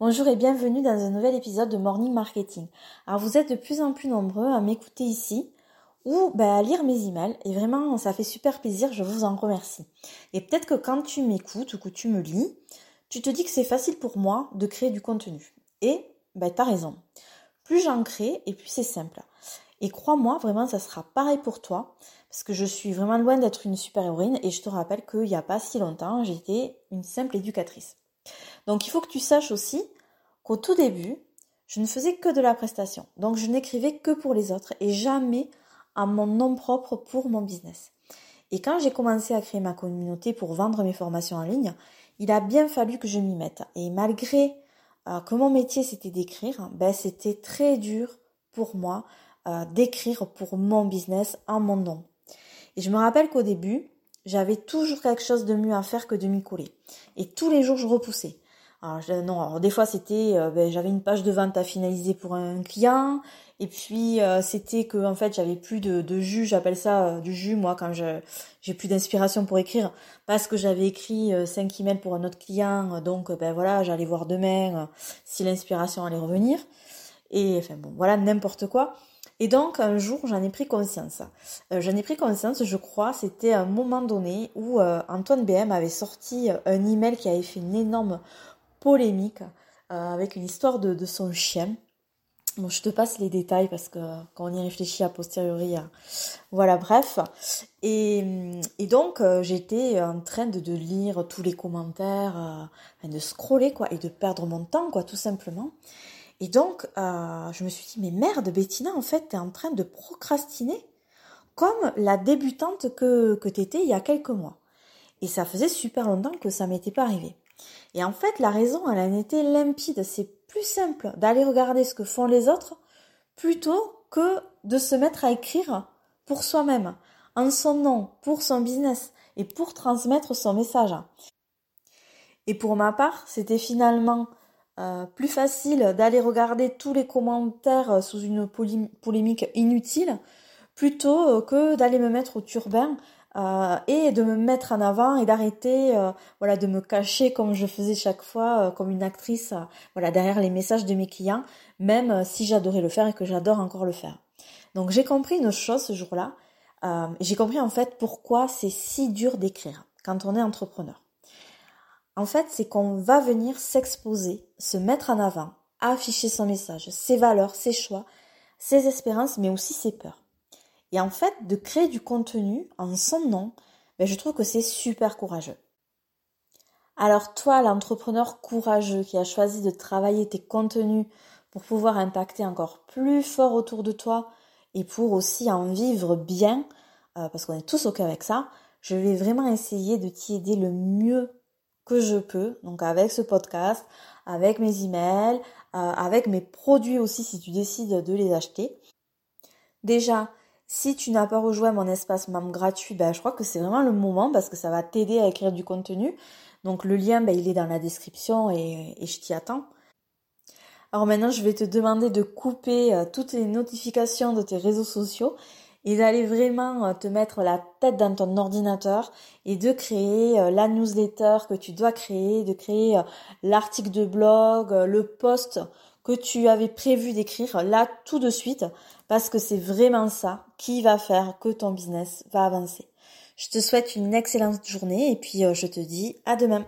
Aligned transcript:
Bonjour 0.00 0.28
et 0.28 0.36
bienvenue 0.36 0.80
dans 0.80 1.04
un 1.04 1.10
nouvel 1.10 1.34
épisode 1.34 1.70
de 1.70 1.76
Morning 1.76 2.12
Marketing. 2.12 2.68
Alors 3.08 3.18
vous 3.18 3.36
êtes 3.36 3.50
de 3.50 3.56
plus 3.56 3.80
en 3.80 3.92
plus 3.92 4.08
nombreux 4.08 4.46
à 4.46 4.60
m'écouter 4.60 5.02
ici 5.02 5.50
ou 6.04 6.30
ben, 6.36 6.54
à 6.54 6.62
lire 6.62 6.84
mes 6.84 7.06
emails 7.06 7.36
et 7.44 7.52
vraiment 7.52 7.98
ça 7.98 8.12
fait 8.12 8.22
super 8.22 8.60
plaisir, 8.60 8.92
je 8.92 9.02
vous 9.02 9.24
en 9.24 9.34
remercie. 9.34 9.86
Et 10.32 10.40
peut-être 10.40 10.66
que 10.66 10.74
quand 10.74 11.02
tu 11.02 11.22
m'écoutes 11.22 11.74
ou 11.74 11.78
que 11.78 11.88
tu 11.88 12.06
me 12.06 12.20
lis, 12.20 12.56
tu 13.08 13.22
te 13.22 13.28
dis 13.28 13.42
que 13.42 13.50
c'est 13.50 13.64
facile 13.64 13.96
pour 13.96 14.16
moi 14.16 14.50
de 14.54 14.66
créer 14.66 14.90
du 14.90 15.00
contenu. 15.00 15.52
Et 15.80 16.04
ben 16.36 16.50
t'as 16.50 16.62
raison. 16.62 16.94
Plus 17.64 17.80
j'en 17.80 18.04
crée 18.04 18.40
et 18.46 18.54
plus 18.54 18.68
c'est 18.68 18.84
simple. 18.84 19.20
Et 19.80 19.88
crois-moi, 19.88 20.38
vraiment 20.38 20.68
ça 20.68 20.78
sera 20.78 21.02
pareil 21.12 21.38
pour 21.38 21.60
toi 21.60 21.96
parce 22.30 22.44
que 22.44 22.52
je 22.52 22.66
suis 22.66 22.92
vraiment 22.92 23.18
loin 23.18 23.36
d'être 23.36 23.66
une 23.66 23.74
super 23.74 24.04
héroïne 24.04 24.38
et 24.44 24.52
je 24.52 24.62
te 24.62 24.68
rappelle 24.68 25.04
qu'il 25.04 25.22
n'y 25.22 25.34
a 25.34 25.42
pas 25.42 25.58
si 25.58 25.80
longtemps 25.80 26.22
j'étais 26.22 26.78
une 26.92 27.02
simple 27.02 27.36
éducatrice. 27.36 27.96
Donc 28.66 28.86
il 28.86 28.90
faut 28.90 29.00
que 29.00 29.08
tu 29.08 29.20
saches 29.20 29.50
aussi 29.50 29.82
qu'au 30.42 30.56
tout 30.56 30.74
début, 30.74 31.16
je 31.66 31.80
ne 31.80 31.86
faisais 31.86 32.16
que 32.16 32.32
de 32.32 32.40
la 32.40 32.54
prestation. 32.54 33.06
Donc 33.16 33.36
je 33.36 33.46
n'écrivais 33.46 33.98
que 33.98 34.10
pour 34.10 34.34
les 34.34 34.52
autres 34.52 34.74
et 34.80 34.92
jamais 34.92 35.50
à 35.94 36.06
mon 36.06 36.26
nom 36.26 36.54
propre 36.54 36.96
pour 36.96 37.28
mon 37.28 37.42
business. 37.42 37.92
Et 38.50 38.60
quand 38.60 38.78
j'ai 38.78 38.90
commencé 38.90 39.34
à 39.34 39.40
créer 39.40 39.60
ma 39.60 39.74
communauté 39.74 40.32
pour 40.32 40.54
vendre 40.54 40.82
mes 40.82 40.92
formations 40.92 41.36
en 41.36 41.42
ligne, 41.42 41.74
il 42.18 42.30
a 42.30 42.40
bien 42.40 42.68
fallu 42.68 42.98
que 42.98 43.06
je 43.06 43.18
m'y 43.18 43.34
mette. 43.34 43.62
Et 43.74 43.90
malgré 43.90 44.54
euh, 45.08 45.20
que 45.20 45.34
mon 45.34 45.50
métier 45.50 45.82
c'était 45.82 46.10
d'écrire, 46.10 46.70
ben 46.72 46.92
c'était 46.92 47.34
très 47.34 47.76
dur 47.76 48.18
pour 48.52 48.74
moi 48.74 49.04
euh, 49.46 49.64
d'écrire 49.66 50.26
pour 50.26 50.56
mon 50.56 50.84
business 50.84 51.38
en 51.46 51.60
mon 51.60 51.76
nom. 51.76 52.04
Et 52.76 52.80
je 52.80 52.90
me 52.90 52.96
rappelle 52.96 53.28
qu'au 53.28 53.42
début, 53.42 53.90
j'avais 54.28 54.56
toujours 54.56 55.00
quelque 55.00 55.22
chose 55.22 55.44
de 55.44 55.54
mieux 55.54 55.74
à 55.74 55.82
faire 55.82 56.06
que 56.06 56.14
de 56.14 56.26
m'y 56.26 56.42
coller. 56.42 56.70
Et 57.16 57.26
tous 57.26 57.50
les 57.50 57.62
jours, 57.62 57.78
je 57.78 57.86
repoussais. 57.86 58.36
Alors, 58.80 59.00
non, 59.24 59.58
des 59.58 59.70
fois 59.70 59.86
c'était, 59.86 60.34
euh, 60.36 60.50
ben, 60.50 60.70
j'avais 60.70 60.88
une 60.88 61.02
page 61.02 61.24
de 61.24 61.32
vente 61.32 61.56
à 61.56 61.64
finaliser 61.64 62.14
pour 62.14 62.36
un 62.36 62.62
client, 62.62 63.22
et 63.58 63.66
puis 63.66 64.20
euh, 64.20 64.40
c'était 64.40 64.84
que 64.84 65.04
en 65.04 65.16
fait 65.16 65.34
j'avais 65.34 65.56
plus 65.56 65.80
de, 65.80 66.20
jus, 66.20 66.44
j'appelle 66.44 66.76
ça 66.76 67.06
euh, 67.06 67.20
du 67.20 67.34
jus 67.34 67.56
moi 67.56 67.74
quand 67.74 67.92
j'ai 67.92 68.74
plus 68.74 68.86
d'inspiration 68.86 69.46
pour 69.46 69.58
écrire, 69.58 69.92
parce 70.26 70.46
que 70.46 70.56
j'avais 70.56 70.86
écrit 70.86 71.32
cinq 71.44 71.80
emails 71.80 71.98
pour 71.98 72.14
un 72.14 72.22
autre 72.22 72.38
client, 72.38 73.00
donc 73.00 73.36
ben 73.36 73.52
voilà 73.52 73.82
j'allais 73.82 74.04
voir 74.04 74.26
demain 74.26 74.88
si 75.24 75.42
l'inspiration 75.42 76.04
allait 76.04 76.16
revenir, 76.16 76.60
et 77.32 77.58
enfin 77.58 77.74
bon 77.74 77.92
voilà 77.96 78.16
n'importe 78.16 78.68
quoi. 78.68 78.94
Et 79.40 79.48
donc 79.48 79.78
un 79.78 79.98
jour 79.98 80.20
j'en 80.24 80.42
ai 80.42 80.50
pris 80.50 80.66
conscience. 80.66 81.22
Euh, 81.72 81.80
j'en 81.80 81.96
ai 81.96 82.02
pris 82.02 82.16
conscience, 82.16 82.64
je 82.64 82.76
crois, 82.76 83.12
c'était 83.12 83.52
un 83.52 83.66
moment 83.66 84.02
donné 84.02 84.50
où 84.54 84.80
euh, 84.80 85.00
Antoine 85.08 85.44
BM 85.44 85.70
avait 85.70 85.88
sorti 85.88 86.50
euh, 86.50 86.58
un 86.66 86.84
email 86.86 87.16
qui 87.16 87.28
avait 87.28 87.42
fait 87.42 87.60
une 87.60 87.74
énorme 87.74 88.20
polémique 88.80 89.42
avec 89.90 90.36
une 90.36 90.44
histoire 90.44 90.78
de, 90.78 91.06
son 91.06 91.32
chien. 91.32 91.74
Bon, 92.58 92.68
je 92.68 92.82
te 92.82 92.90
passe 92.90 93.18
les 93.18 93.30
détails 93.30 93.68
parce 93.68 93.88
que 93.88 93.98
quand 94.34 94.44
on 94.44 94.52
y 94.52 94.60
réfléchit 94.60 95.02
a 95.02 95.08
posteriori, 95.08 95.76
voilà, 96.52 96.76
bref. 96.76 97.18
Et, 97.80 98.22
et 98.78 98.86
donc 98.86 99.22
j'étais 99.40 99.98
en 100.02 100.20
train 100.20 100.44
de, 100.44 100.60
de, 100.60 100.74
lire 100.74 101.26
tous 101.26 101.42
les 101.42 101.54
commentaires, 101.54 102.68
de 103.02 103.18
scroller 103.18 103.72
quoi, 103.72 103.90
et 103.90 103.96
de 103.96 104.08
perdre 104.08 104.44
mon 104.44 104.64
temps 104.64 104.90
quoi, 104.90 105.04
tout 105.04 105.16
simplement. 105.16 105.70
Et 106.40 106.48
donc, 106.48 106.86
euh, 106.96 107.52
je 107.52 107.64
me 107.64 107.68
suis 107.68 107.86
dit, 107.86 108.00
mais 108.00 108.10
merde, 108.10 108.48
Bettina, 108.50 108.90
en 108.94 109.02
fait, 109.02 109.28
t'es 109.28 109.38
en 109.38 109.50
train 109.50 109.70
de 109.70 109.82
procrastiner 109.82 110.86
comme 111.54 111.92
la 111.96 112.16
débutante 112.16 112.94
que, 112.94 113.34
que 113.34 113.48
t'étais 113.48 113.82
il 113.82 113.88
y 113.88 113.94
a 113.94 114.00
quelques 114.00 114.30
mois. 114.30 114.58
Et 115.20 115.26
ça 115.26 115.44
faisait 115.44 115.68
super 115.68 116.08
longtemps 116.08 116.36
que 116.40 116.50
ça 116.50 116.68
m'était 116.68 116.92
pas 116.92 117.02
arrivé. 117.02 117.34
Et 117.94 118.04
en 118.04 118.12
fait, 118.12 118.38
la 118.38 118.50
raison, 118.50 118.88
elle 118.88 119.12
en 119.12 119.18
était 119.18 119.42
limpide. 119.42 120.04
C'est 120.04 120.46
plus 120.46 120.62
simple 120.62 121.12
d'aller 121.16 121.44
regarder 121.44 121.82
ce 121.82 121.94
que 121.94 122.04
font 122.04 122.26
les 122.26 122.48
autres 122.48 122.76
plutôt 123.34 124.04
que 124.10 124.38
de 124.64 124.78
se 124.78 124.94
mettre 124.94 125.24
à 125.24 125.32
écrire 125.32 125.88
pour 126.24 126.44
soi-même, 126.44 126.94
en 127.34 127.50
son 127.50 127.74
nom, 127.74 128.10
pour 128.22 128.42
son 128.42 128.60
business 128.60 129.12
et 129.36 129.44
pour 129.44 129.74
transmettre 129.74 130.34
son 130.34 130.54
message. 130.54 130.94
Et 132.46 132.54
pour 132.54 132.76
ma 132.76 132.92
part, 132.92 133.24
c'était 133.26 133.58
finalement 133.58 134.28
euh, 134.78 135.06
plus 135.06 135.26
facile 135.26 135.92
d'aller 135.98 136.20
regarder 136.20 136.70
tous 136.70 136.94
les 136.94 137.04
commentaires 137.04 137.90
euh, 137.90 138.00
sous 138.00 138.20
une 138.20 138.46
polémique 138.46 139.50
inutile 139.56 140.18
plutôt 140.76 141.28
euh, 141.28 141.40
que 141.40 141.74
d'aller 141.74 141.98
me 141.98 142.08
mettre 142.08 142.36
au 142.36 142.40
turbin 142.40 142.96
et 143.86 144.10
de 144.10 144.24
me 144.24 144.36
mettre 144.36 144.72
en 144.72 144.80
avant 144.80 145.16
et 145.16 145.24
d'arrêter 145.24 145.94
voilà 146.40 146.56
de 146.56 146.66
me 146.66 146.80
cacher 146.80 147.32
comme 147.32 147.52
je 147.52 147.66
faisais 147.66 147.94
chaque 147.94 148.22
fois 148.22 148.72
comme 148.76 148.90
une 148.90 149.02
actrice 149.02 149.54
voilà 149.94 150.10
derrière 150.10 150.40
les 150.40 150.50
messages 150.50 150.84
de 150.84 150.94
mes 150.94 151.06
clients 151.06 151.44
même 151.78 152.24
si 152.24 152.46
j'adorais 152.46 152.80
le 152.80 152.88
faire 152.88 153.06
et 153.06 153.12
que 153.12 153.24
j'adore 153.24 153.60
encore 153.60 153.84
le 153.84 153.92
faire. 153.92 154.18
Donc 154.74 154.90
j'ai 154.90 155.04
compris 155.04 155.36
une 155.36 155.52
chose 155.52 155.82
ce 155.82 155.92
jour-là 155.92 156.32
j'ai 157.20 157.36
compris 157.36 157.60
en 157.60 157.68
fait 157.68 157.96
pourquoi 157.98 158.48
c'est 158.48 158.70
si 158.70 159.10
dur 159.10 159.36
d'écrire 159.36 159.86
quand 160.02 160.24
on 160.24 160.34
est 160.34 160.42
entrepreneur 160.42 161.00
en 162.18 162.26
fait, 162.26 162.46
c'est 162.50 162.64
qu'on 162.64 162.96
va 162.96 163.20
venir 163.20 163.56
s'exposer, 163.60 164.44
se 164.58 164.76
mettre 164.76 165.10
en 165.10 165.20
avant, 165.20 165.52
afficher 165.78 166.28
son 166.28 166.46
message, 166.46 166.90
ses 166.90 167.16
valeurs, 167.16 167.54
ses 167.54 167.72
choix, 167.72 168.06
ses 168.58 168.88
espérances, 168.88 169.38
mais 169.38 169.50
aussi 169.50 169.72
ses 169.72 169.92
peurs. 169.92 170.20
Et 170.90 170.98
en 170.98 171.10
fait, 171.10 171.32
de 171.42 171.54
créer 171.54 171.86
du 171.86 172.00
contenu 172.00 172.68
en 172.76 172.96
son 172.96 173.28
nom, 173.28 173.52
ben, 174.00 174.06
je 174.08 174.16
trouve 174.16 174.32
que 174.32 174.42
c'est 174.42 174.62
super 174.62 175.16
courageux. 175.16 175.56
Alors 176.96 177.34
toi, 177.34 177.62
l'entrepreneur 177.62 178.40
courageux 178.40 179.04
qui 179.04 179.16
a 179.16 179.22
choisi 179.22 179.62
de 179.62 179.70
travailler 179.70 180.28
tes 180.28 180.40
contenus 180.40 181.06
pour 181.52 181.62
pouvoir 181.62 181.98
impacter 181.98 182.44
encore 182.44 182.80
plus 182.88 183.22
fort 183.22 183.52
autour 183.52 183.84
de 183.84 183.92
toi 183.92 184.28
et 184.74 184.82
pour 184.82 185.12
aussi 185.12 185.52
en 185.52 185.66
vivre 185.72 186.16
bien, 186.16 186.66
euh, 187.16 187.28
parce 187.28 187.46
qu'on 187.46 187.56
est 187.56 187.68
tous 187.68 187.86
ok 187.86 188.00
avec 188.00 188.24
ça, 188.24 188.48
je 188.80 188.96
vais 188.96 189.14
vraiment 189.14 189.46
essayer 189.46 189.98
de 189.98 190.08
t'y 190.08 190.34
aider 190.34 190.56
le 190.56 190.72
mieux 190.72 191.37
que 191.88 192.00
je 192.00 192.18
peux, 192.18 192.58
donc 192.62 192.82
avec 192.82 193.10
ce 193.10 193.22
podcast, 193.22 193.84
avec 194.26 194.58
mes 194.58 194.84
emails, 194.84 195.40
euh, 195.74 195.78
avec 195.78 196.26
mes 196.26 196.40
produits 196.40 196.98
aussi 196.98 197.24
si 197.24 197.40
tu 197.40 197.50
décides 197.50 198.04
de 198.04 198.14
les 198.14 198.32
acheter. 198.32 198.78
Déjà, 199.82 200.30
si 200.66 200.96
tu 200.96 201.10
n'as 201.10 201.26
pas 201.26 201.40
rejoint 201.40 201.72
mon 201.72 201.88
espace 201.88 202.28
membre 202.28 202.52
gratuit, 202.52 202.94
ben, 202.94 203.12
je 203.12 203.20
crois 203.20 203.32
que 203.32 203.42
c'est 203.44 203.58
vraiment 203.58 203.82
le 203.82 203.92
moment 203.92 204.30
parce 204.30 204.48
que 204.48 204.56
ça 204.56 204.70
va 204.70 204.82
t'aider 204.82 205.18
à 205.18 205.26
écrire 205.26 205.50
du 205.50 205.64
contenu. 205.64 206.16
Donc 206.62 206.84
le 206.84 206.96
lien, 206.96 207.20
ben, 207.22 207.36
il 207.36 207.48
est 207.48 207.54
dans 207.54 207.66
la 207.66 207.78
description 207.78 208.50
et, 208.50 208.94
et 208.98 209.06
je 209.06 209.20
t'y 209.20 209.32
attends. 209.32 209.64
Alors 210.92 211.06
maintenant, 211.06 211.30
je 211.30 211.42
vais 211.42 211.54
te 211.54 211.64
demander 211.64 212.10
de 212.10 212.22
couper 212.22 212.94
euh, 212.94 213.04
toutes 213.10 213.32
les 213.32 213.44
notifications 213.44 214.32
de 214.32 214.42
tes 214.42 214.56
réseaux 214.56 214.84
sociaux 214.84 215.36
et 215.84 215.96
d'aller 215.96 216.26
vraiment 216.26 216.86
euh, 216.86 216.94
te 216.94 217.08
mettre 217.08 217.42
la 217.42 217.62
tête 217.80 217.96
dans 217.96 218.14
ton 218.14 218.36
ordinateur 218.36 219.12
et 219.44 219.56
de 219.56 219.72
créer 219.72 220.38
euh, 220.38 220.50
la 220.50 220.68
newsletter 220.68 221.38
que 221.48 221.54
tu 221.54 221.72
dois 221.72 221.92
créer, 221.92 222.44
de 222.44 222.52
créer 222.52 222.98
euh, 222.98 223.02
l'article 223.42 223.90
de 223.90 224.04
blog, 224.04 224.72
le 224.72 225.06
post 225.06 225.60
que 226.04 226.12
tu 226.12 226.48
avais 226.48 226.68
prévu 226.68 227.12
d'écrire 227.12 227.62
là 227.62 227.88
tout 228.04 228.18
de 228.18 228.30
suite 228.30 228.64
parce 229.08 229.30
que 229.30 229.38
c'est 229.38 229.58
vraiment 229.58 230.08
ça 230.08 230.46
qui 230.56 230.82
va 230.82 230.98
faire 230.98 231.38
que 231.40 231.50
ton 231.50 231.70
business 231.70 232.24
va 232.32 232.44
avancer. 232.44 232.88
Je 233.36 233.48
te 233.48 233.60
souhaite 233.60 233.94
une 233.94 234.14
excellente 234.14 234.66
journée 234.66 235.12
et 235.12 235.16
puis 235.16 235.44
je 235.54 235.66
te 235.66 235.80
dis 235.80 236.16
à 236.24 236.34
demain. 236.34 236.66